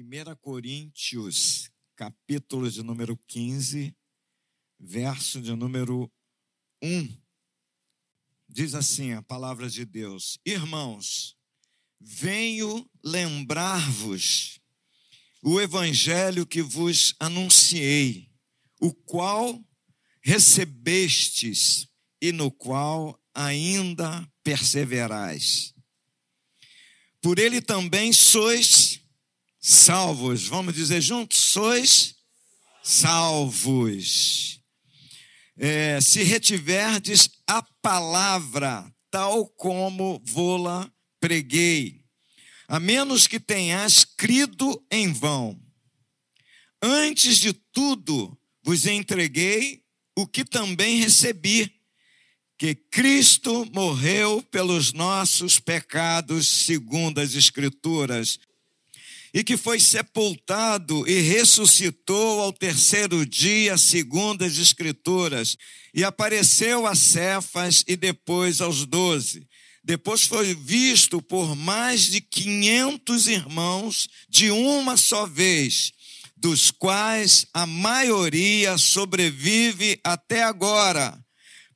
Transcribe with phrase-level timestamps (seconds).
[0.00, 3.92] 1 Coríntios, capítulo de número 15,
[4.78, 6.08] verso de número
[6.80, 7.20] 1.
[8.48, 11.36] Diz assim a palavra de Deus: Irmãos,
[12.00, 14.60] venho lembrar-vos
[15.42, 18.30] o evangelho que vos anunciei,
[18.80, 19.60] o qual
[20.22, 21.88] recebestes
[22.22, 25.74] e no qual ainda perseverais.
[27.20, 29.02] Por ele também sois
[29.60, 30.46] salvos.
[30.46, 31.38] Vamos dizer juntos?
[31.38, 32.16] Sois
[32.82, 34.60] salvos.
[35.56, 40.90] É, se retiverdes a palavra, tal como vô-la
[41.20, 42.04] preguei,
[42.68, 45.60] a menos que tenhas crido em vão.
[46.80, 49.82] Antes de tudo, vos entreguei
[50.16, 51.72] o que também recebi,
[52.56, 58.38] que Cristo morreu pelos nossos pecados, segundo as Escrituras,
[59.32, 65.56] e que foi sepultado e ressuscitou ao terceiro dia, segundo as Escrituras,
[65.94, 69.46] e apareceu a Cefas e depois aos doze.
[69.84, 75.92] Depois foi visto por mais de quinhentos irmãos de uma só vez,
[76.36, 81.18] dos quais a maioria sobrevive até agora,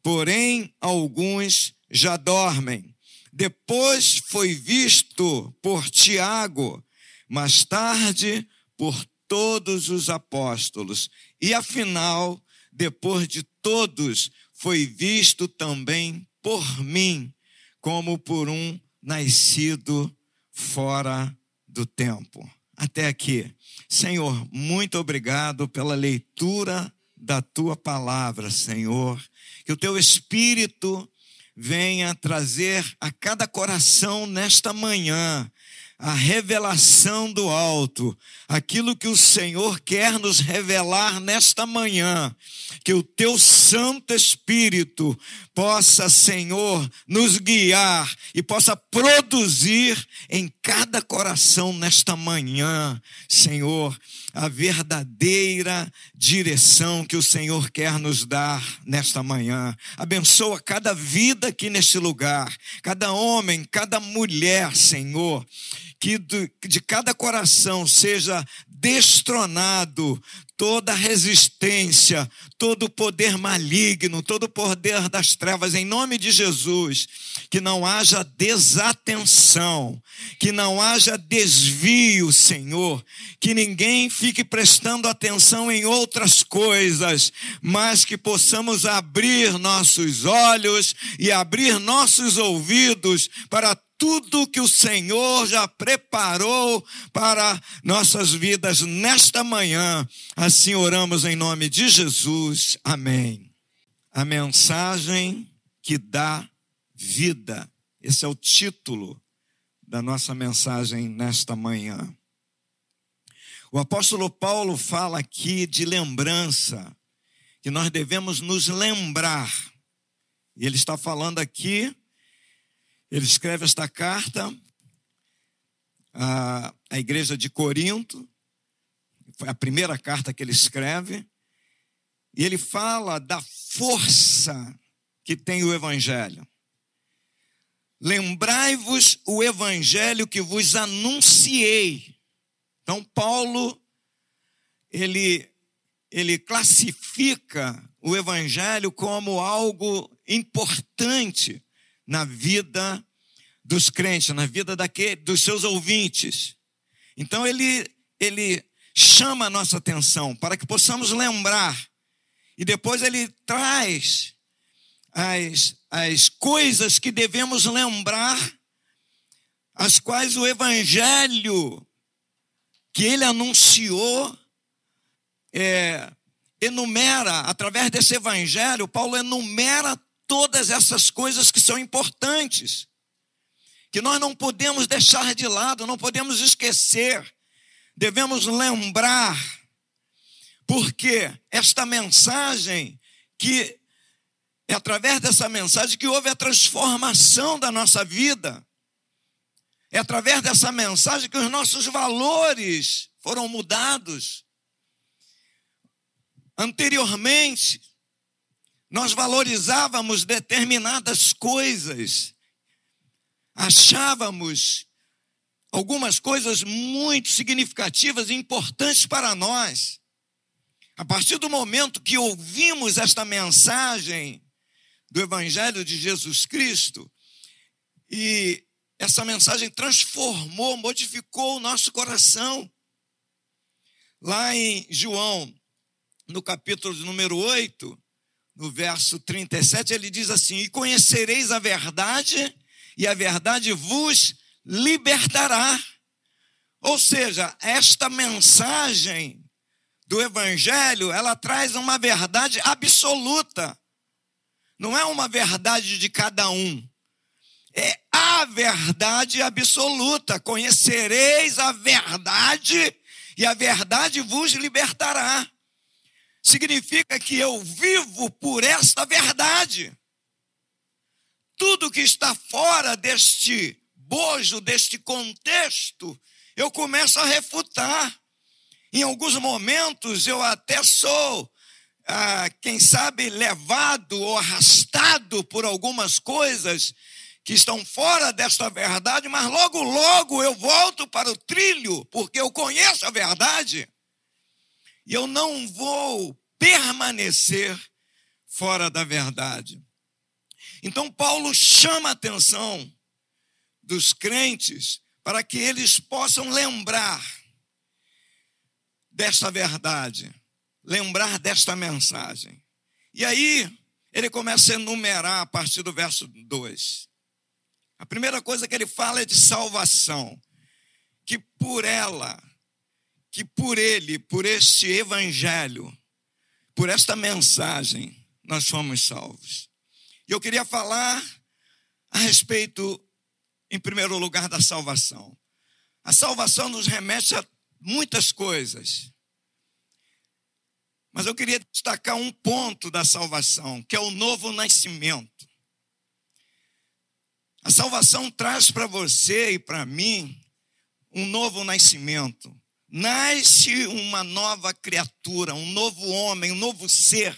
[0.03, 2.95] porém alguns já dormem.
[3.33, 6.85] Depois foi visto por Tiago,
[7.33, 8.95] mais tarde por
[9.27, 11.09] todos os apóstolos.
[11.41, 12.39] E afinal,
[12.71, 17.33] depois de todos, foi visto também por mim,
[17.81, 20.15] como por um nascido
[20.51, 21.35] fora
[21.67, 22.47] do tempo.
[22.77, 23.51] Até aqui.
[23.89, 29.19] Senhor, muito obrigado pela leitura da tua palavra, Senhor.
[29.65, 31.11] Que o teu espírito
[31.57, 35.51] venha trazer a cada coração nesta manhã
[36.03, 42.35] a revelação do alto, aquilo que o Senhor quer nos revelar nesta manhã,
[42.85, 45.17] que o teu Santo Espírito
[45.55, 49.97] possa, Senhor, nos guiar e possa produzir
[50.29, 53.97] em cada coração nesta manhã, Senhor,
[54.35, 59.73] a verdadeira direção que o Senhor quer nos dar nesta manhã.
[59.97, 65.47] Abençoa cada vida aqui neste lugar, cada homem, cada mulher, Senhor
[65.99, 70.21] que de cada coração seja destronado
[70.57, 77.09] toda resistência, todo poder maligno, todo poder das trevas, em nome de Jesus.
[77.51, 80.01] Que não haja desatenção,
[80.39, 83.05] que não haja desvio, Senhor,
[83.41, 91.33] que ninguém fique prestando atenção em outras coisas, mas que possamos abrir nossos olhos e
[91.33, 100.05] abrir nossos ouvidos para tudo que o Senhor já preparou para nossas vidas nesta manhã.
[100.35, 102.77] Assim oramos em nome de Jesus.
[102.83, 103.55] Amém.
[104.11, 105.49] A mensagem
[105.81, 106.51] que dá
[106.93, 107.71] vida.
[108.01, 109.23] Esse é o título
[109.87, 112.13] da nossa mensagem nesta manhã.
[113.71, 116.93] O apóstolo Paulo fala aqui de lembrança,
[117.63, 119.49] que nós devemos nos lembrar.
[120.57, 121.95] E ele está falando aqui
[123.13, 124.51] ele escreve esta carta
[126.15, 128.27] à, à igreja de Corinto,
[129.37, 131.29] foi a primeira carta que ele escreve,
[132.35, 134.81] e ele fala da força
[135.23, 136.49] que tem o Evangelho.
[138.01, 142.19] Lembrai-vos o Evangelho que vos anunciei.
[142.83, 143.79] Então, Paulo,
[144.91, 145.53] ele,
[146.11, 151.62] ele classifica o Evangelho como algo importante
[152.07, 153.05] na vida
[153.65, 156.57] dos crentes, na vida daquele, dos seus ouvintes.
[157.17, 157.87] Então ele,
[158.19, 158.65] ele
[158.95, 161.89] chama a nossa atenção para que possamos lembrar.
[162.59, 164.35] E depois ele traz
[165.13, 168.39] as, as coisas que devemos lembrar,
[169.75, 171.87] as quais o Evangelho
[172.93, 174.37] que ele anunciou
[175.53, 176.13] é,
[176.61, 179.99] enumera, através desse Evangelho, Paulo enumera
[180.33, 182.89] todas essas coisas que são importantes,
[183.91, 187.23] que nós não podemos deixar de lado, não podemos esquecer,
[187.95, 189.37] devemos lembrar,
[190.67, 192.99] porque esta mensagem,
[193.37, 193.79] que
[194.67, 198.67] é através dessa mensagem que houve a transformação da nossa vida,
[199.91, 204.47] é através dessa mensagem que os nossos valores foram mudados.
[206.57, 207.83] Anteriormente,
[208.93, 212.35] nós valorizávamos determinadas coisas,
[213.55, 214.87] achávamos
[215.73, 219.99] algumas coisas muito significativas e importantes para nós.
[220.95, 224.45] A partir do momento que ouvimos esta mensagem
[225.11, 227.11] do Evangelho de Jesus Cristo,
[228.11, 228.63] e
[228.99, 232.71] essa mensagem transformou, modificou o nosso coração.
[234.21, 235.53] Lá em João,
[236.29, 238.02] no capítulo número 8,
[238.57, 242.55] no verso 37, ele diz assim: E conhecereis a verdade,
[242.97, 244.35] e a verdade vos
[244.65, 245.81] libertará.
[246.81, 249.43] Ou seja, esta mensagem
[250.07, 253.79] do Evangelho, ela traz uma verdade absoluta.
[254.79, 256.89] Não é uma verdade de cada um.
[257.75, 260.41] É a verdade absoluta.
[260.41, 262.95] Conhecereis a verdade
[263.39, 265.49] e a verdade vos libertará.
[266.43, 269.97] Significa que eu vivo por esta verdade.
[271.57, 276.21] Tudo que está fora deste bojo, deste contexto,
[276.57, 278.19] eu começo a refutar.
[278.93, 281.51] Em alguns momentos eu até sou,
[282.07, 286.93] ah, quem sabe, levado ou arrastado por algumas coisas
[287.45, 292.51] que estão fora desta verdade, mas logo, logo eu volto para o trilho, porque eu
[292.51, 293.89] conheço a verdade.
[295.07, 297.79] E eu não vou permanecer
[298.47, 299.83] fora da verdade.
[300.83, 302.93] Então, Paulo chama a atenção
[303.83, 307.23] dos crentes para que eles possam lembrar
[309.11, 310.33] desta verdade,
[310.85, 312.63] lembrar desta mensagem.
[313.15, 313.79] E aí,
[314.13, 317.09] ele começa a enumerar a partir do verso 2.
[317.99, 320.41] A primeira coisa que ele fala é de salvação,
[321.25, 322.43] que por ela,
[323.33, 325.91] que por ele, por este evangelho,
[326.75, 328.15] por esta mensagem,
[328.45, 329.71] nós fomos salvos.
[330.29, 331.21] E eu queria falar
[332.11, 333.03] a respeito,
[333.71, 335.37] em primeiro lugar, da salvação.
[336.05, 337.45] A salvação nos remete a
[337.81, 339.11] muitas coisas.
[341.11, 345.49] Mas eu queria destacar um ponto da salvação, que é o novo nascimento.
[347.63, 350.39] A salvação traz para você e para mim
[351.13, 352.62] um novo nascimento.
[352.95, 357.35] Nasce uma nova criatura, um novo homem, um novo ser.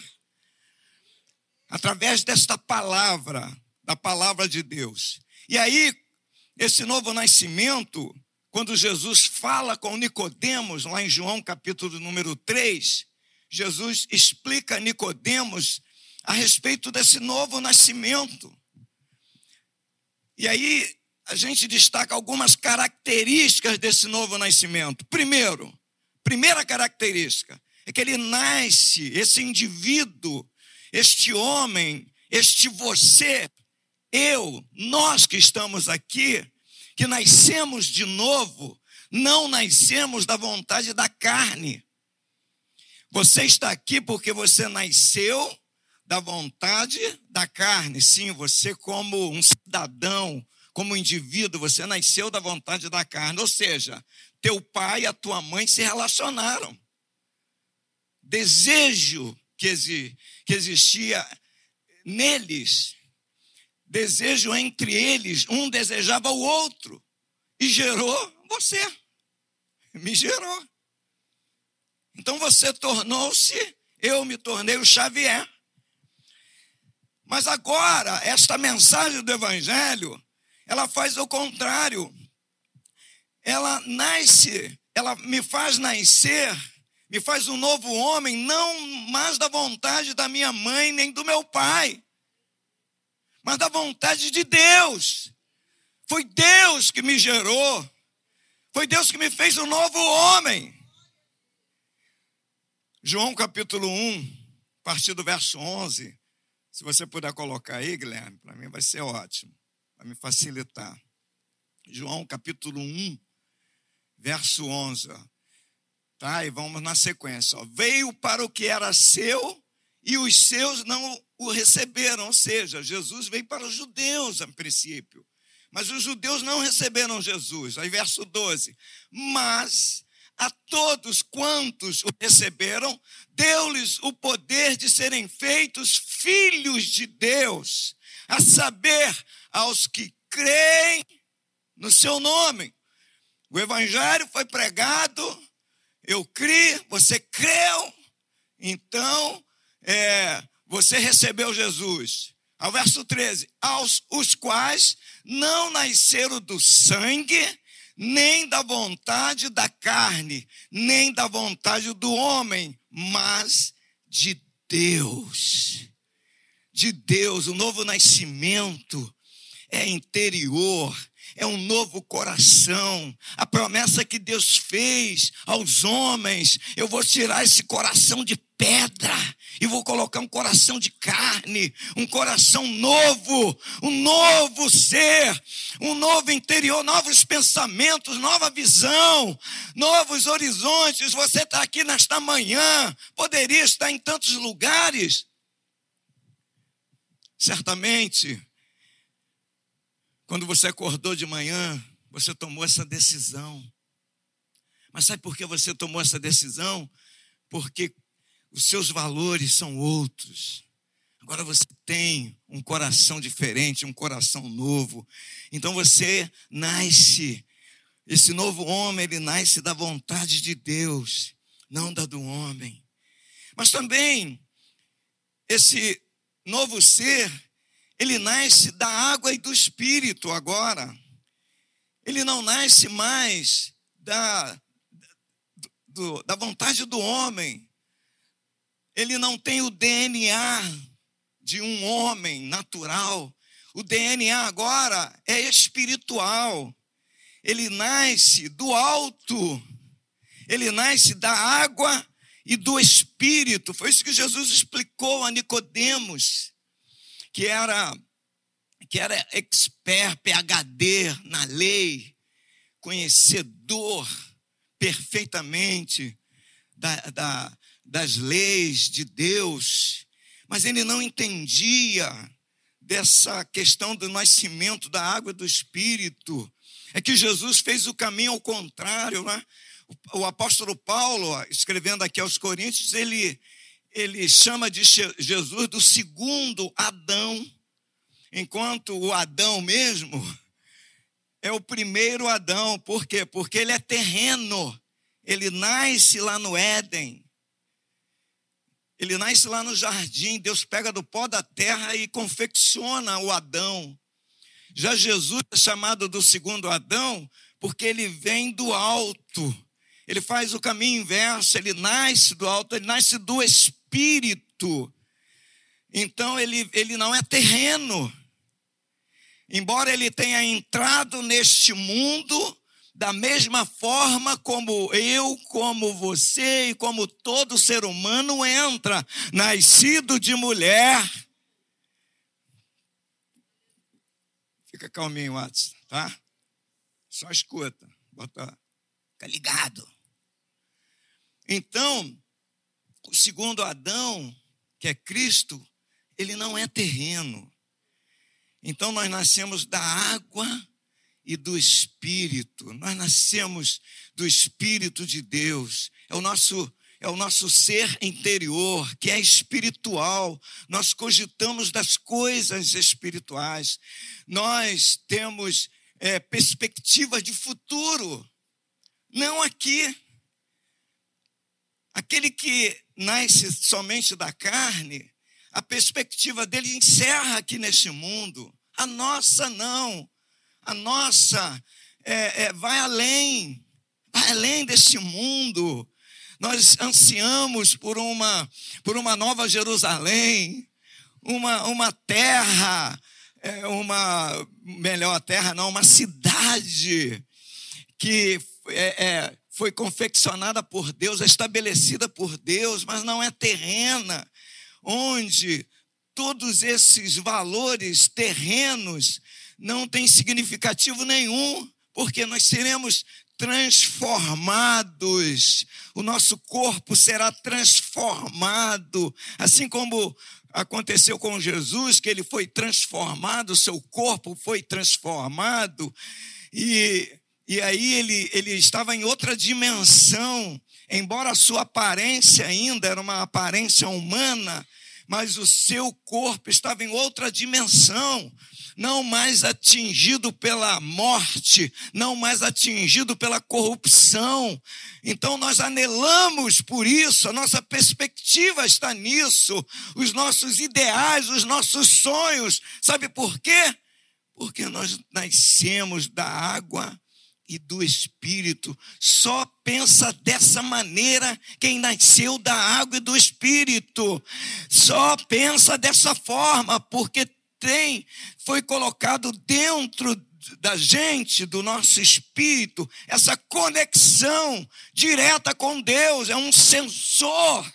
[1.68, 5.20] Através desta palavra, da palavra de Deus.
[5.48, 5.94] E aí,
[6.58, 8.12] esse novo nascimento,
[8.50, 13.06] quando Jesus fala com Nicodemos, lá em João capítulo número 3,
[13.48, 15.80] Jesus explica a Nicodemos
[16.24, 18.52] a respeito desse novo nascimento.
[20.36, 25.04] E aí a gente destaca algumas características desse novo nascimento.
[25.06, 25.72] Primeiro,
[26.22, 30.48] primeira característica é que ele nasce, esse indivíduo,
[30.92, 33.48] este homem, este você,
[34.12, 36.46] eu, nós que estamos aqui,
[36.96, 38.78] que nascemos de novo,
[39.10, 41.84] não nascemos da vontade da carne.
[43.10, 45.58] Você está aqui porque você nasceu
[46.06, 46.98] da vontade
[47.30, 48.00] da carne.
[48.00, 50.44] Sim, você, como um cidadão,
[50.74, 53.40] como indivíduo, você nasceu da vontade da carne.
[53.40, 54.04] Ou seja,
[54.42, 56.76] teu pai e a tua mãe se relacionaram.
[58.20, 61.24] Desejo que, exi que existia
[62.04, 62.96] neles,
[63.86, 67.02] desejo entre eles, um desejava o outro,
[67.60, 68.80] e gerou você,
[69.92, 70.68] me gerou.
[72.16, 75.48] Então você tornou-se, eu me tornei o Xavier.
[77.24, 80.23] Mas agora, esta mensagem do Evangelho,
[80.66, 82.12] ela faz o contrário.
[83.42, 86.54] Ela nasce, ela me faz nascer,
[87.10, 88.80] me faz um novo homem, não
[89.10, 92.02] mais da vontade da minha mãe nem do meu pai,
[93.42, 95.32] mas da vontade de Deus.
[96.08, 97.90] Foi Deus que me gerou,
[98.72, 100.74] foi Deus que me fez um novo homem.
[103.02, 104.46] João capítulo 1,
[104.80, 106.18] a partir do verso 11.
[106.72, 109.54] Se você puder colocar aí, Guilherme, para mim vai ser ótimo,
[109.96, 110.98] vai me facilitar.
[111.86, 113.18] João capítulo 1,
[114.18, 115.10] verso 11.
[115.10, 115.24] Ó.
[116.18, 116.44] Tá?
[116.44, 117.58] E vamos na sequência.
[117.58, 117.64] Ó.
[117.66, 119.62] Veio para o que era seu
[120.02, 122.26] e os seus não o receberam.
[122.26, 125.26] Ou seja, Jesus veio para os judeus a princípio.
[125.70, 127.78] Mas os judeus não receberam Jesus.
[127.78, 128.76] Aí, verso 12.
[129.10, 130.04] Mas
[130.36, 137.96] a todos quantos o receberam, deu-lhes o poder de serem feitos filhos de Deus,
[138.28, 141.04] a saber, aos que creem
[141.76, 142.74] no seu nome.
[143.50, 145.48] O evangelho foi pregado,
[146.06, 147.94] eu criei, você creu,
[148.58, 149.44] então
[149.82, 152.34] é, você recebeu Jesus.
[152.58, 157.60] Ao verso 13: aos os quais não nasceram do sangue,
[157.96, 163.72] nem da vontade da carne, nem da vontade do homem, mas
[164.08, 165.93] de Deus.
[166.74, 169.14] De Deus, o novo nascimento
[169.70, 170.92] é interior,
[171.36, 173.16] é um novo coração.
[173.36, 179.14] A promessa que Deus fez aos homens: eu vou tirar esse coração de pedra
[179.60, 185.40] e vou colocar um coração de carne, um coração novo, um novo ser,
[185.80, 189.38] um novo interior, novos pensamentos, nova visão,
[189.76, 191.12] novos horizontes.
[191.12, 195.32] Você está aqui nesta manhã, poderia estar em tantos lugares.
[197.44, 198.42] Certamente,
[200.24, 201.78] quando você acordou de manhã,
[202.10, 203.62] você tomou essa decisão.
[204.90, 206.90] Mas sabe por que você tomou essa decisão?
[207.50, 207.94] Porque
[208.50, 210.64] os seus valores são outros.
[211.20, 215.06] Agora você tem um coração diferente, um coração novo.
[215.52, 217.44] Então você nasce,
[218.06, 221.34] esse novo homem, ele nasce da vontade de Deus,
[221.68, 222.82] não da do homem.
[223.54, 224.42] Mas também,
[225.46, 226.03] esse
[226.44, 227.30] novo ser,
[227.98, 230.96] ele nasce da água e do espírito agora.
[232.04, 234.60] Ele não nasce mais da,
[235.88, 237.68] do, da vontade do homem,
[238.96, 240.62] ele não tem o DNA
[241.42, 243.34] de um homem natural.
[243.74, 246.74] O DNA agora é espiritual.
[247.42, 249.62] Ele nasce do alto.
[250.48, 252.06] Ele nasce da água
[252.44, 253.72] e do espírito.
[253.72, 256.52] Foi isso que Jesus explicou a Nicodemos,
[257.32, 257.96] que era
[258.90, 262.14] que era expert, PhD na lei,
[262.80, 264.06] conhecedor
[264.78, 266.18] perfeitamente
[266.76, 270.06] da, da, das leis de Deus,
[270.46, 272.08] mas ele não entendia
[272.80, 276.52] dessa questão do nascimento da água do Espírito.
[276.92, 279.42] É que Jesus fez o caminho ao contrário, né?
[280.12, 283.40] O apóstolo Paulo, escrevendo aqui aos Coríntios, ele,
[283.92, 287.50] ele chama de Jesus do segundo Adão,
[288.32, 290.20] enquanto o Adão mesmo
[291.42, 292.78] é o primeiro Adão.
[292.78, 293.26] Por quê?
[293.26, 294.80] Porque ele é terreno,
[295.22, 297.24] ele nasce lá no Éden,
[298.98, 303.98] ele nasce lá no jardim, Deus pega do pó da terra e confecciona o Adão.
[304.74, 309.63] Já Jesus é chamado do segundo Adão porque ele vem do alto.
[310.06, 314.92] Ele faz o caminho inverso, ele nasce do alto, ele nasce do espírito.
[315.92, 318.12] Então ele, ele não é terreno.
[319.48, 322.58] Embora ele tenha entrado neste mundo,
[322.94, 330.34] da mesma forma como eu, como você e como todo ser humano entra, nascido de
[330.34, 331.02] mulher.
[334.70, 336.20] Fica calminho, Watson, tá?
[337.08, 338.58] Só escuta, bota,
[339.12, 339.93] fica ligado.
[341.48, 342.18] Então,
[343.08, 344.34] o segundo Adão,
[344.78, 345.64] que é Cristo,
[346.16, 347.50] ele não é terreno.
[348.62, 350.46] Então nós nascemos da água
[351.24, 352.72] e do Espírito.
[352.74, 353.80] Nós nascemos
[354.14, 355.90] do Espírito de Deus.
[356.08, 360.40] É o nosso é o nosso ser interior, que é espiritual.
[360.70, 363.78] Nós cogitamos das coisas espirituais.
[364.26, 365.68] Nós temos
[366.00, 368.26] é, perspectiva de futuro,
[369.12, 369.94] não aqui.
[371.94, 375.10] Aquele que nasce somente da carne,
[375.52, 378.52] a perspectiva dele encerra aqui neste mundo.
[378.76, 380.08] A nossa não
[380.64, 381.62] a nossa
[382.04, 383.62] é, é, vai além,
[384.12, 385.88] vai além desse mundo.
[386.40, 388.48] Nós ansiamos por uma,
[388.82, 390.68] por uma nova Jerusalém,
[391.22, 392.98] uma, uma terra,
[393.42, 397.22] é, uma melhor terra, não, uma cidade
[397.98, 404.28] que é, é, foi confeccionada por Deus, estabelecida por Deus, mas não é terrena,
[404.82, 405.64] onde
[406.14, 409.20] todos esses valores terrenos
[409.58, 413.04] não tem significativo nenhum, porque nós seremos
[413.36, 420.16] transformados, o nosso corpo será transformado, assim como
[420.52, 425.92] aconteceu com Jesus, que ele foi transformado, o seu corpo foi transformado,
[426.52, 430.60] e, e aí ele, ele estava em outra dimensão,
[430.90, 434.66] embora a sua aparência ainda era uma aparência humana,
[435.06, 438.32] mas o seu corpo estava em outra dimensão,
[438.78, 444.60] não mais atingido pela morte, não mais atingido pela corrupção.
[445.02, 449.62] Então nós anelamos por isso, a nossa perspectiva está nisso,
[449.94, 452.62] os nossos ideais, os nossos sonhos.
[452.80, 453.76] Sabe por quê?
[454.34, 456.98] Porque nós nascemos da água
[457.48, 458.76] e do Espírito.
[458.98, 464.22] Só pensa dessa maneira quem nasceu da água e do Espírito.
[464.68, 468.06] Só pensa dessa forma, porque tem,
[468.44, 470.14] foi colocado dentro
[470.60, 477.72] da gente, do nosso espírito, essa conexão direta com Deus, é um sensor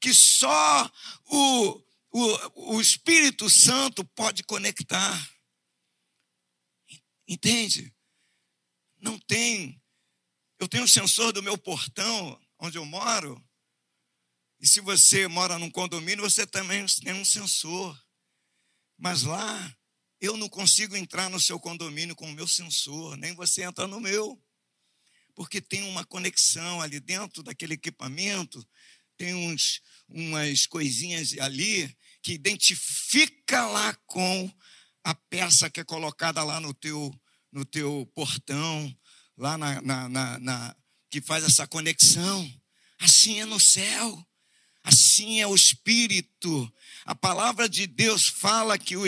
[0.00, 0.90] que só
[1.26, 5.30] o, o, o Espírito Santo pode conectar.
[7.26, 7.92] Entende?
[9.04, 9.78] Não tem.
[10.58, 13.38] Eu tenho um sensor do meu portão, onde eu moro.
[14.58, 18.02] E se você mora num condomínio, você também tem um sensor.
[18.96, 19.76] Mas lá,
[20.22, 24.00] eu não consigo entrar no seu condomínio com o meu sensor, nem você entra no
[24.00, 24.42] meu.
[25.34, 28.66] Porque tem uma conexão ali dentro daquele equipamento,
[29.18, 34.50] tem uns, umas coisinhas ali que identifica lá com
[35.02, 37.14] a peça que é colocada lá no teu,
[37.54, 38.94] no teu portão,
[39.38, 40.76] lá na, na, na, na
[41.08, 42.52] que faz essa conexão.
[42.98, 44.26] Assim é no céu.
[44.82, 46.70] Assim é o Espírito.
[47.06, 49.06] A palavra de Deus fala que o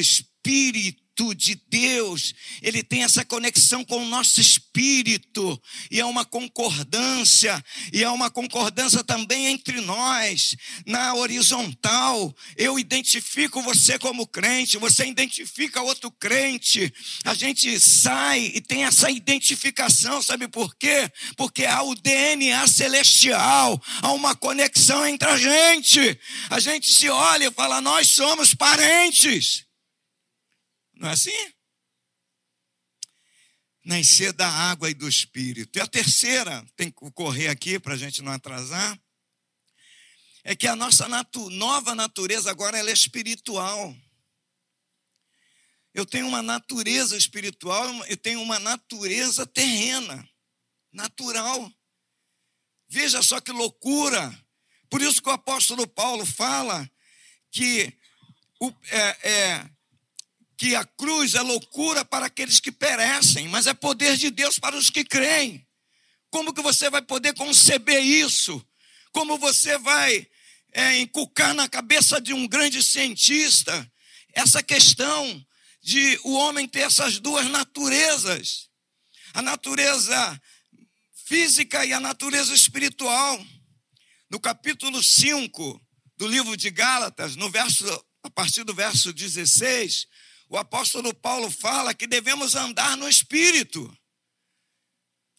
[1.17, 7.63] Espírito de Deus, ele tem essa conexão com o nosso espírito, e é uma concordância,
[7.93, 10.55] e é uma concordância também entre nós,
[10.85, 12.35] na horizontal.
[12.57, 16.93] Eu identifico você como crente, você identifica outro crente,
[17.25, 21.11] a gente sai e tem essa identificação, sabe por quê?
[21.37, 26.19] Porque há o DNA celestial, há uma conexão entre a gente.
[26.51, 29.66] A gente se olha e fala, nós somos parentes.
[30.97, 31.53] Não é assim?
[33.85, 35.79] Nascer da água e do espírito.
[35.79, 38.99] E a terceira, tem que correr aqui para a gente não atrasar,
[40.43, 43.95] é que a nossa natu nova natureza agora ela é espiritual.
[45.93, 50.29] Eu tenho uma natureza espiritual, eu tenho uma natureza terrena,
[50.93, 51.73] natural.
[52.89, 54.33] Veja só que loucura.
[54.89, 56.89] Por isso que o apóstolo Paulo fala
[57.51, 57.93] que
[58.61, 59.71] o, é, é,
[60.57, 64.77] que a cruz é loucura para aqueles que perecem, mas é poder de Deus para
[64.77, 65.67] os que creem.
[66.31, 68.65] Como que você vai poder conceber isso?
[69.13, 70.27] Como você vai
[70.73, 73.91] é, inculcar na cabeça de um grande cientista
[74.33, 75.45] essa questão
[75.83, 78.69] de o homem ter essas duas naturezas,
[79.33, 80.43] a natureza
[81.27, 83.45] física e a natureza espiritual.
[84.29, 85.81] No capítulo 5
[86.17, 87.85] do livro de Gálatas, no verso
[88.23, 90.07] a partir do verso 16,
[90.49, 93.97] o apóstolo Paulo fala que devemos andar no espírito.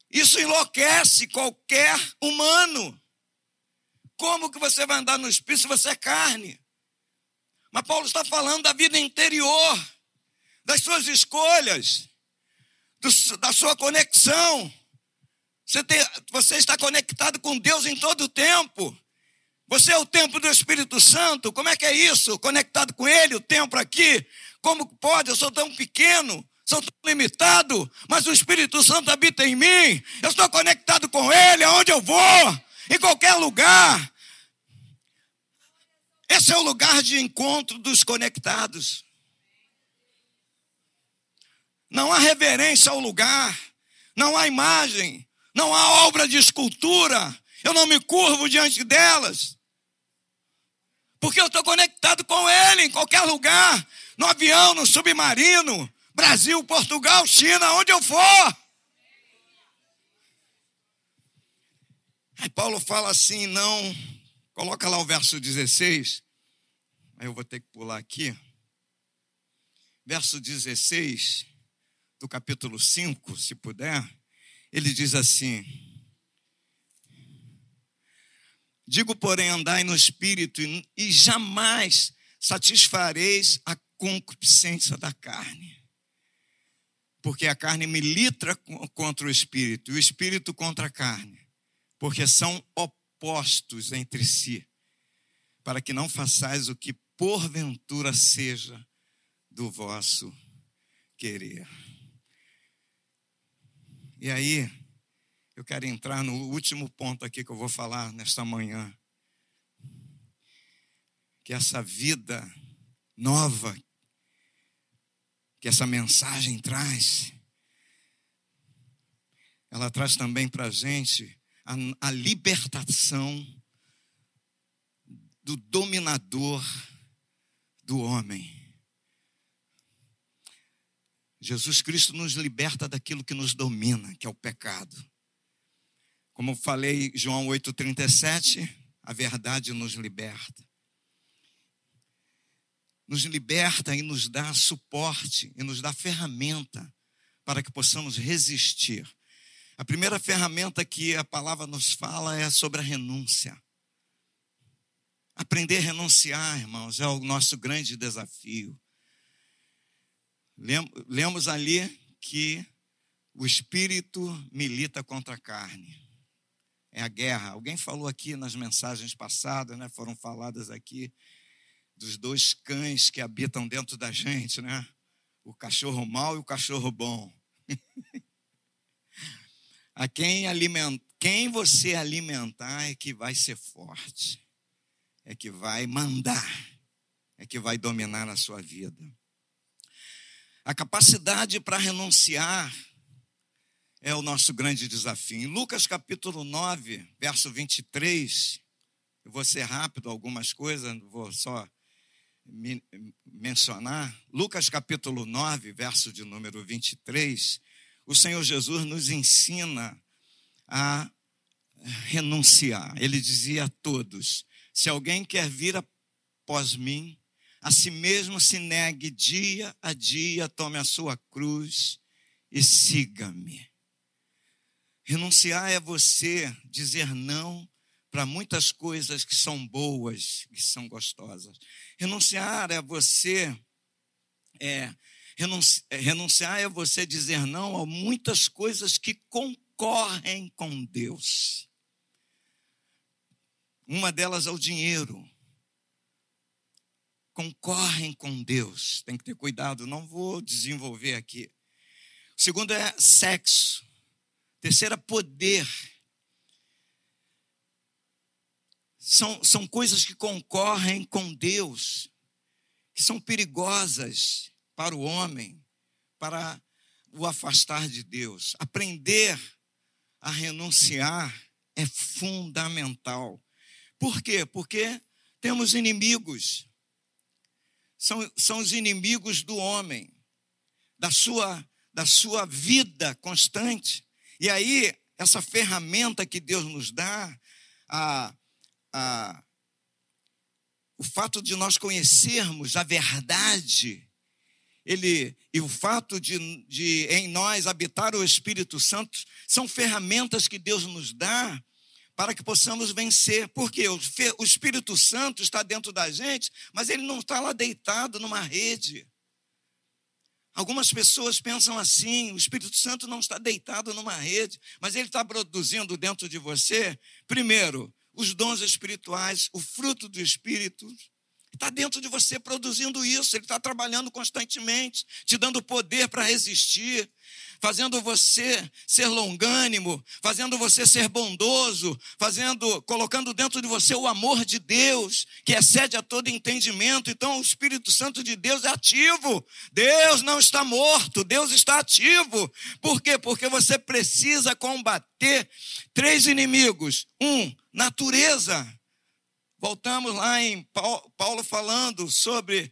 [0.10, 3.02] Isso enlouquece qualquer humano.
[4.18, 6.60] Como que você vai andar no espírito se você é carne?
[7.72, 9.88] Mas Paulo está falando da vida interior,
[10.66, 12.10] das suas escolhas,
[13.00, 14.74] do, da sua conexão.
[15.66, 16.00] Você, tem,
[16.32, 18.98] você está conectado com Deus em todo o tempo.
[19.68, 21.52] Você é o templo do Espírito Santo.
[21.52, 22.40] Como é que é isso?
[22.40, 24.26] Conectado com Ele, o templo aqui.
[24.62, 25.30] Como pode?
[25.30, 30.04] Eu sou tão pequeno, sou tão limitado, mas o Espírito Santo habita em mim.
[30.22, 34.12] Eu estou conectado com Ele aonde eu vou, em qualquer lugar.
[36.30, 39.04] Esse é o lugar de encontro dos conectados.
[41.90, 43.58] Não há reverência ao lugar,
[44.16, 47.38] não há imagem, não há obra de escultura.
[47.64, 49.57] Eu não me curvo diante delas,
[51.20, 53.88] porque eu estou conectado com Ele em qualquer lugar.
[54.18, 58.58] No avião, no submarino, Brasil, Portugal, China, onde eu for.
[62.40, 63.96] Aí Paulo fala assim: não,
[64.54, 66.24] coloca lá o verso 16,
[67.18, 68.36] aí eu vou ter que pular aqui.
[70.06, 71.46] Verso 16
[72.20, 74.04] do capítulo 5, se puder,
[74.72, 75.66] ele diz assim:
[78.88, 80.62] Digo, porém, andai no espírito
[80.96, 85.84] e jamais satisfareis a concupiscência da carne.
[87.22, 88.56] Porque a carne milita
[88.94, 91.46] contra o espírito e o espírito contra a carne,
[92.00, 94.66] porque são opostos entre si,
[95.64, 98.88] para que não façais o que porventura seja
[99.52, 100.34] do vosso
[101.18, 101.68] querer.
[104.22, 104.87] E aí,
[105.58, 108.96] eu quero entrar no último ponto aqui que eu vou falar nesta manhã.
[111.44, 112.48] Que essa vida
[113.18, 113.76] nova
[115.60, 117.34] que essa mensagem traz.
[119.72, 121.36] Ela traz também para a gente
[122.00, 123.44] a libertação
[125.42, 126.64] do dominador
[127.84, 128.56] do homem.
[131.42, 134.96] Jesus Cristo nos liberta daquilo que nos domina, que é o pecado.
[136.38, 138.70] Como falei, João 8,37,
[139.02, 140.70] a verdade nos liberta.
[143.08, 146.94] Nos liberta e nos dá suporte e nos dá ferramenta
[147.44, 149.12] para que possamos resistir.
[149.80, 153.60] A primeira ferramenta que a palavra nos fala é sobre a renúncia.
[155.36, 158.80] Aprender a renunciar, irmãos, é o nosso grande desafio.
[161.08, 162.64] Lemos ali que
[163.34, 164.22] o espírito
[164.52, 166.07] milita contra a carne
[166.98, 167.52] é a guerra.
[167.52, 169.88] Alguém falou aqui nas mensagens passadas, né?
[169.90, 171.14] Foram faladas aqui
[171.96, 174.88] dos dois cães que habitam dentro da gente, né?
[175.44, 177.32] O cachorro mau e o cachorro bom.
[179.94, 184.44] a quem alimentar, quem você alimentar é que vai ser forte.
[185.24, 186.68] É que vai mandar.
[187.38, 189.06] É que vai dominar a sua vida.
[190.66, 192.74] A capacidade para renunciar
[194.08, 195.38] é o nosso grande desafio.
[195.38, 198.62] Em Lucas capítulo 9, verso 23,
[199.26, 201.68] eu vou ser rápido algumas coisas, vou só
[202.46, 202.82] me,
[203.26, 204.18] mencionar.
[204.32, 207.60] Lucas capítulo 9, verso de número 23,
[208.06, 210.02] o Senhor Jesus nos ensina
[210.66, 211.12] a
[212.06, 212.96] renunciar.
[213.04, 217.20] Ele dizia a todos: se alguém quer vir após mim,
[217.62, 222.00] a si mesmo se negue dia a dia, tome a sua cruz
[222.50, 223.70] e siga-me.
[225.08, 227.66] Renunciar é você dizer não
[228.12, 231.58] para muitas coisas que são boas, que são gostosas.
[231.98, 233.58] Renunciar é você
[234.60, 234.94] é,
[235.90, 241.70] é renunciar é você dizer não a muitas coisas que concorrem com Deus.
[243.88, 245.26] Uma delas é o dinheiro.
[247.32, 249.04] Concorrem com Deus.
[249.04, 251.50] Tem que ter cuidado, não vou desenvolver aqui.
[252.38, 253.87] O segundo é sexo.
[254.68, 255.66] Terceira, poder.
[259.00, 262.10] São, são coisas que concorrem com Deus,
[262.94, 265.66] que são perigosas para o homem,
[266.20, 266.62] para
[267.14, 268.58] o afastar de Deus.
[268.60, 269.40] Aprender
[270.20, 273.42] a renunciar é fundamental.
[273.98, 274.46] Por quê?
[274.46, 275.02] Porque
[275.40, 276.68] temos inimigos.
[277.98, 280.14] São, são os inimigos do homem,
[281.00, 284.06] da sua, da sua vida constante.
[284.40, 287.40] E aí, essa ferramenta que Deus nos dá,
[287.90, 288.34] a,
[288.94, 289.44] a,
[290.98, 294.08] o fato de nós conhecermos a verdade,
[294.86, 300.58] ele, e o fato de, de em nós habitar o Espírito Santo, são ferramentas que
[300.58, 301.62] Deus nos dá
[302.16, 303.48] para que possamos vencer.
[303.50, 304.00] Porque o,
[304.40, 309.08] o Espírito Santo está dentro da gente, mas ele não está lá deitado numa rede.
[310.58, 315.24] Algumas pessoas pensam assim: o Espírito Santo não está deitado numa rede, mas ele está
[315.24, 320.88] produzindo dentro de você, primeiro, os dons espirituais, o fruto do Espírito.
[321.54, 327.10] Está dentro de você produzindo isso, ele está trabalhando constantemente, te dando poder para resistir,
[327.60, 334.46] fazendo você ser longânimo, fazendo você ser bondoso, fazendo, colocando dentro de você o amor
[334.46, 337.10] de Deus, que excede a todo entendimento.
[337.10, 339.46] Então, o Espírito Santo de Deus é ativo.
[339.72, 342.52] Deus não está morto, Deus está ativo.
[342.82, 343.18] Por quê?
[343.18, 345.50] Porque você precisa combater
[345.94, 347.08] três inimigos.
[347.22, 348.77] Um, natureza.
[349.60, 350.64] Voltamos lá em
[351.18, 352.72] Paulo falando sobre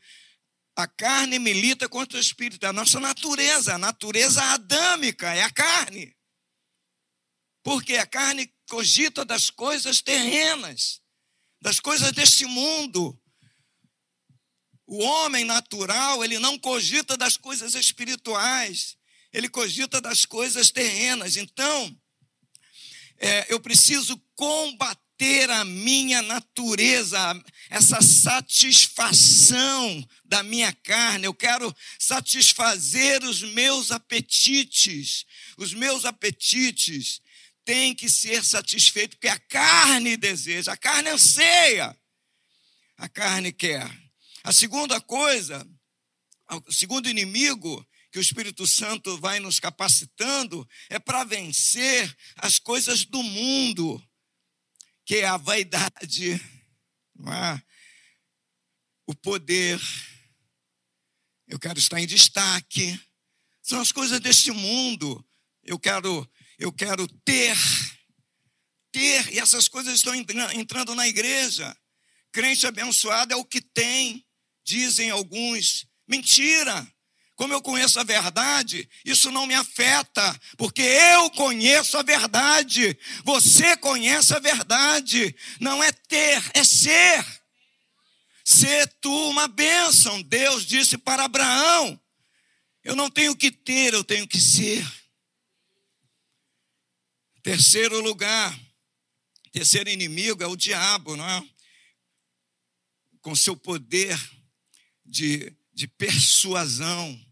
[0.75, 5.49] a carne milita contra o espírito, é a nossa natureza, a natureza adâmica é a
[5.49, 6.15] carne.
[7.63, 11.01] Porque a carne cogita das coisas terrenas,
[11.59, 13.19] das coisas deste mundo.
[14.85, 18.95] O homem natural, ele não cogita das coisas espirituais,
[19.33, 21.37] ele cogita das coisas terrenas.
[21.37, 21.99] Então,
[23.17, 31.75] é, eu preciso combater ter a minha natureza, essa satisfação da minha carne, eu quero
[31.97, 35.25] satisfazer os meus apetites.
[35.57, 37.21] Os meus apetites
[37.63, 41.97] têm que ser satisfeitos, porque a carne deseja, a carne anseia,
[42.97, 43.89] a carne quer.
[44.43, 45.67] A segunda coisa,
[46.67, 53.03] o segundo inimigo que o Espírito Santo vai nos capacitando é para vencer as coisas
[53.03, 54.01] do mundo
[55.05, 57.61] que é a vaidade, é?
[59.05, 59.79] o poder.
[61.47, 62.99] Eu quero estar em destaque.
[63.61, 65.23] São as coisas deste mundo.
[65.63, 67.55] Eu quero, eu quero ter,
[68.91, 71.75] ter, e essas coisas estão entrando na igreja.
[72.31, 74.25] Crente abençoado é o que tem,
[74.63, 75.87] dizem alguns.
[76.07, 76.94] Mentira!
[77.35, 82.97] Como eu conheço a verdade, isso não me afeta, porque eu conheço a verdade.
[83.25, 85.35] Você conhece a verdade.
[85.59, 87.25] Não é ter, é ser.
[88.43, 90.21] Ser tu uma bênção.
[90.21, 91.99] Deus disse para Abraão:
[92.83, 94.85] Eu não tenho que ter, eu tenho que ser.
[97.43, 98.57] Terceiro lugar,
[99.51, 101.43] terceiro inimigo é o diabo, não é?
[103.21, 104.17] Com seu poder
[105.05, 107.24] de, de persuasão.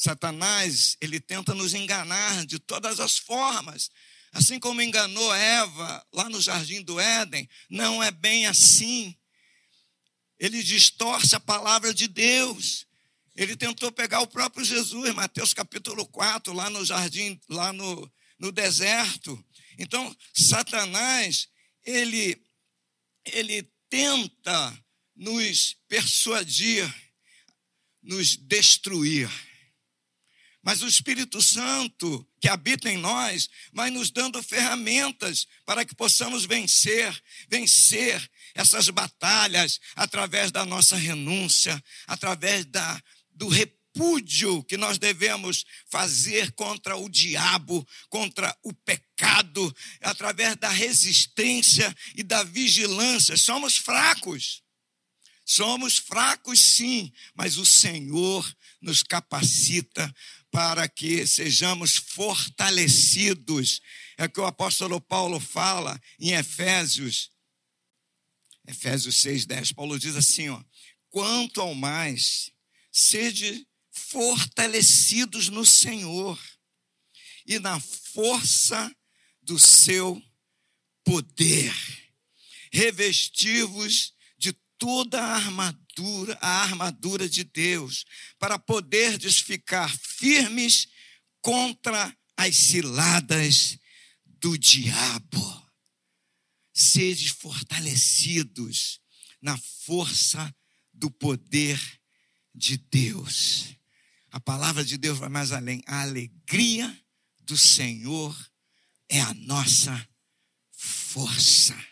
[0.00, 3.90] Satanás, ele tenta nos enganar de todas as formas.
[4.32, 9.14] Assim como enganou Eva lá no jardim do Éden, não é bem assim.
[10.38, 12.86] Ele distorce a palavra de Deus.
[13.36, 18.50] Ele tentou pegar o próprio Jesus, Mateus capítulo 4, lá no jardim, lá no, no
[18.50, 19.44] deserto.
[19.78, 21.46] Então, Satanás,
[21.84, 22.42] ele,
[23.26, 24.82] ele tenta
[25.14, 26.90] nos persuadir,
[28.02, 29.30] nos destruir.
[30.62, 36.44] Mas o Espírito Santo que habita em nós vai nos dando ferramentas para que possamos
[36.44, 37.18] vencer,
[37.48, 46.52] vencer essas batalhas através da nossa renúncia, através da, do repúdio que nós devemos fazer
[46.52, 53.36] contra o diabo, contra o pecado, através da resistência e da vigilância.
[53.36, 54.62] Somos fracos.
[55.44, 58.48] Somos fracos, sim, mas o Senhor
[58.80, 60.14] nos capacita
[60.50, 63.80] para que sejamos fortalecidos.
[64.16, 67.30] É o que o apóstolo Paulo fala em Efésios,
[68.66, 69.72] Efésios 6, 10.
[69.72, 70.62] Paulo diz assim: ó,
[71.08, 72.52] quanto ao mais,
[72.92, 76.38] sede fortalecidos no Senhor
[77.46, 78.94] e na força
[79.42, 80.22] do seu
[81.04, 81.74] poder,
[82.72, 84.14] revestivos
[84.80, 85.80] toda a armadura
[86.40, 88.04] a armadura de Deus,
[88.38, 90.88] para poderdes ficar firmes
[91.42, 93.78] contra as ciladas
[94.24, 95.70] do diabo.
[96.72, 99.00] Sede fortalecidos
[99.42, 100.54] na força
[100.92, 101.78] do poder
[102.54, 103.76] de Deus.
[104.30, 105.82] A palavra de Deus vai mais além.
[105.86, 106.98] A alegria
[107.40, 108.34] do Senhor
[109.08, 110.08] é a nossa
[110.70, 111.89] força.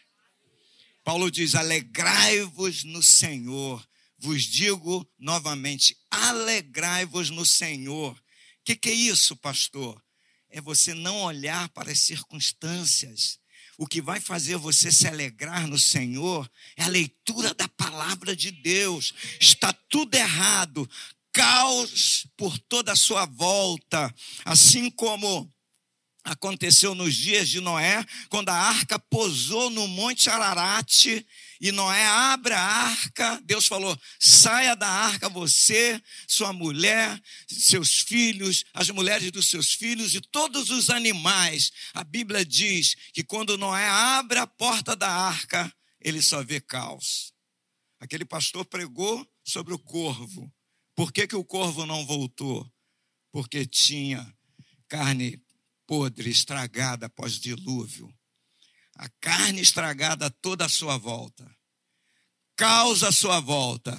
[1.09, 3.83] Paulo diz: alegrai-vos no Senhor
[4.19, 8.13] vos digo novamente: alegrai-vos no Senhor.
[8.13, 8.21] O
[8.63, 9.99] que, que é isso, pastor?
[10.51, 13.39] É você não olhar para as circunstâncias.
[13.79, 18.51] O que vai fazer você se alegrar no Senhor é a leitura da palavra de
[18.51, 19.15] Deus.
[19.41, 20.87] Está tudo errado,
[21.33, 25.51] caos por toda a sua volta, assim como
[26.29, 31.25] aconteceu nos dias de Noé, quando a arca pousou no Monte Ararat
[31.61, 38.65] e Noé abre a arca, Deus falou: saia da arca você, sua mulher, seus filhos,
[38.75, 41.73] as mulheres dos seus filhos e todos os animais.
[41.95, 47.33] A Bíblia diz que quando Noé abre a porta da arca, ele só vê caos.
[47.99, 50.53] Aquele pastor pregou sobre o corvo.
[50.95, 52.71] Por que, que o corvo não voltou?
[53.33, 54.33] Porque tinha
[54.89, 55.41] carne
[55.89, 58.15] podre, estragada após dilúvio
[58.99, 61.49] a carne estragada toda a sua volta,
[62.57, 63.97] causa a sua volta,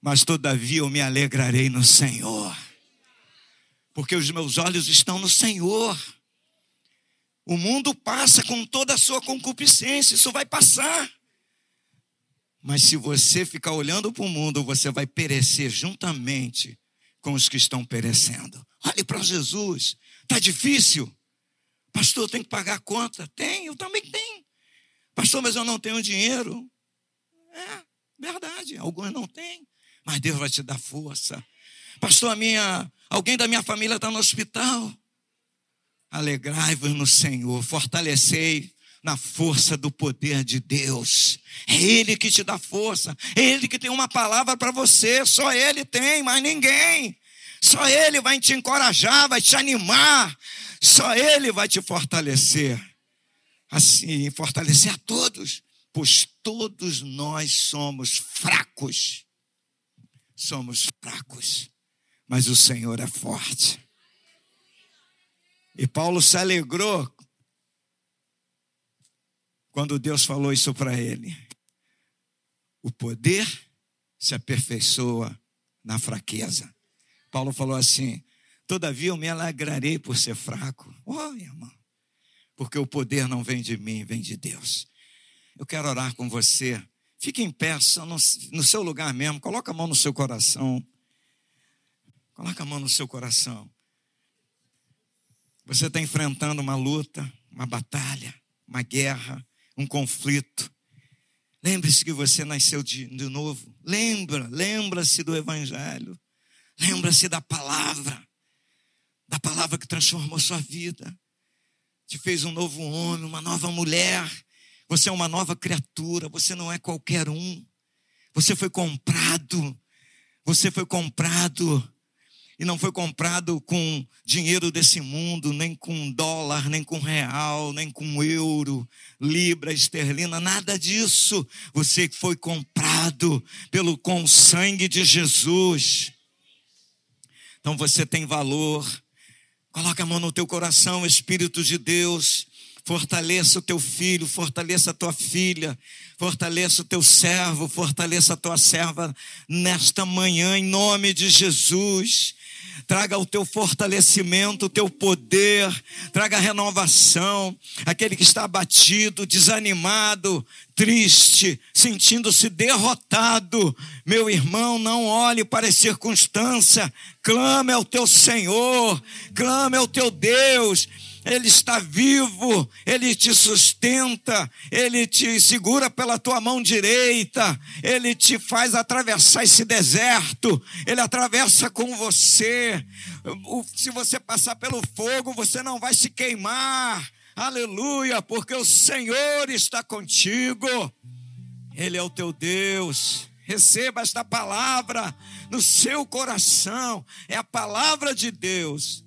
[0.00, 2.56] mas todavia eu me alegrarei no Senhor,
[3.92, 5.98] porque os meus olhos estão no Senhor.
[7.44, 11.10] O mundo passa com toda a sua concupiscência, isso vai passar.
[12.62, 16.78] Mas se você ficar olhando para o mundo, você vai perecer juntamente
[17.20, 18.64] com os que estão perecendo.
[18.84, 19.96] Olhe para Jesus.
[20.22, 21.12] Está difícil?
[21.92, 23.28] Pastor, tem que pagar a conta?
[23.34, 24.44] Tem, eu também tenho.
[25.14, 26.68] Pastor, mas eu não tenho dinheiro.
[27.52, 27.82] É,
[28.18, 29.66] verdade, alguns não têm.
[30.04, 31.44] Mas Deus vai te dar força.
[32.00, 34.92] Pastor, a minha, alguém da minha família está no hospital.
[36.10, 38.72] Alegrai-vos no Senhor, fortalecei
[39.02, 41.38] na força do poder de Deus.
[41.66, 45.52] É Ele que te dá força, é Ele que tem uma palavra para você, só
[45.52, 47.16] Ele tem, mas ninguém.
[47.62, 50.36] Só Ele vai te encorajar, vai te animar,
[50.80, 52.78] só Ele vai te fortalecer.
[53.70, 59.26] Assim, fortalecer a todos, pois todos nós somos fracos.
[60.34, 61.68] Somos fracos,
[62.26, 63.82] mas o Senhor é forte.
[65.76, 67.12] E Paulo se alegrou
[69.70, 71.36] quando Deus falou isso para ele.
[72.82, 73.46] O poder
[74.18, 75.40] se aperfeiçoa
[75.84, 76.72] na fraqueza.
[77.30, 78.22] Paulo falou assim:
[78.66, 80.94] Todavia eu me alegrarei por ser fraco.
[81.06, 81.72] Oh, irmão.
[82.54, 84.86] Porque o poder não vem de mim, vem de Deus.
[85.58, 86.82] Eu quero orar com você.
[87.18, 87.78] Fique em pé,
[88.52, 89.40] no, seu lugar mesmo.
[89.40, 90.84] Coloca a mão no seu coração.
[92.34, 93.68] Coloca a mão no seu coração.
[95.64, 98.34] Você está enfrentando uma luta, uma batalha,
[98.66, 99.44] uma guerra,
[99.76, 100.70] um conflito.
[101.62, 103.74] Lembre-se que você nasceu de, de novo.
[103.82, 106.18] Lembra, lembra-se do Evangelho.
[106.80, 108.22] Lembra-se da palavra.
[109.28, 111.16] Da palavra que transformou sua vida.
[112.06, 114.30] Te fez um novo homem, uma nova mulher.
[114.88, 116.28] Você é uma nova criatura.
[116.28, 117.66] Você não é qualquer um.
[118.34, 119.78] Você foi comprado.
[120.44, 121.92] Você foi comprado
[122.58, 127.88] e não foi comprado com dinheiro desse mundo, nem com dólar, nem com real, nem
[127.88, 128.88] com euro,
[129.20, 131.46] libra, esterlina, nada disso.
[131.72, 136.12] Você foi comprado pelo com sangue de Jesus.
[137.68, 138.82] Então você tem valor.
[139.70, 142.46] Coloca a mão no teu coração, Espírito de Deus.
[142.88, 145.78] Fortaleça o teu filho, fortaleça a tua filha,
[146.16, 149.14] fortaleça o teu servo, fortaleça a tua serva
[149.46, 152.34] nesta manhã, em nome de Jesus.
[152.86, 155.70] Traga o teu fortalecimento, o teu poder,
[156.14, 157.54] traga renovação.
[157.84, 166.90] Aquele que está abatido, desanimado, triste, sentindo-se derrotado, meu irmão, não olhe para a circunstância,
[167.22, 169.02] clame ao teu Senhor,
[169.34, 170.88] clame ao teu Deus
[171.28, 178.38] ele está vivo, Ele te sustenta, Ele te segura pela tua mão direita, Ele te
[178.38, 182.82] faz atravessar esse deserto, Ele atravessa com você.
[183.76, 189.82] Se você passar pelo fogo, você não vai se queimar, aleluia, porque o Senhor está
[189.82, 190.66] contigo,
[191.74, 193.28] Ele é o teu Deus.
[193.44, 195.14] Receba esta palavra
[195.50, 199.06] no seu coração, é a palavra de Deus